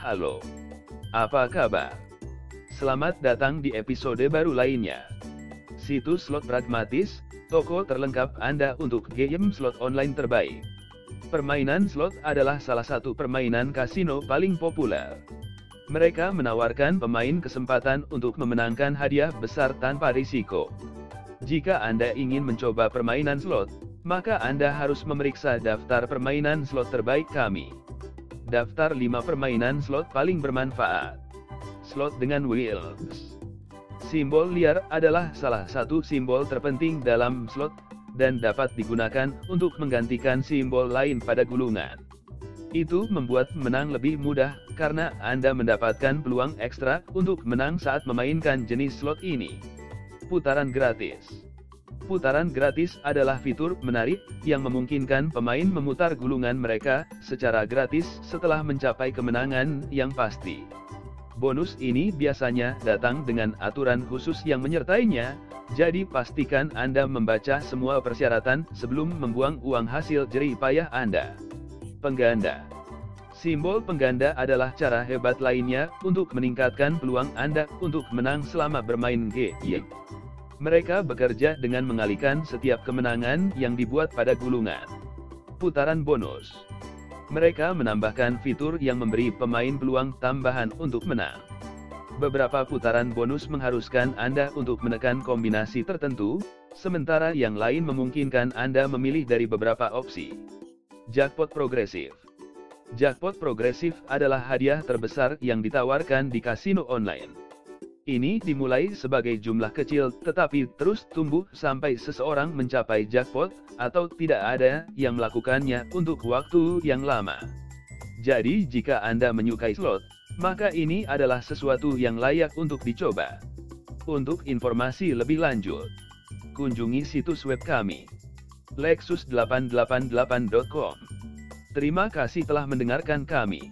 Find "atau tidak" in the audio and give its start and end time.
113.78-114.42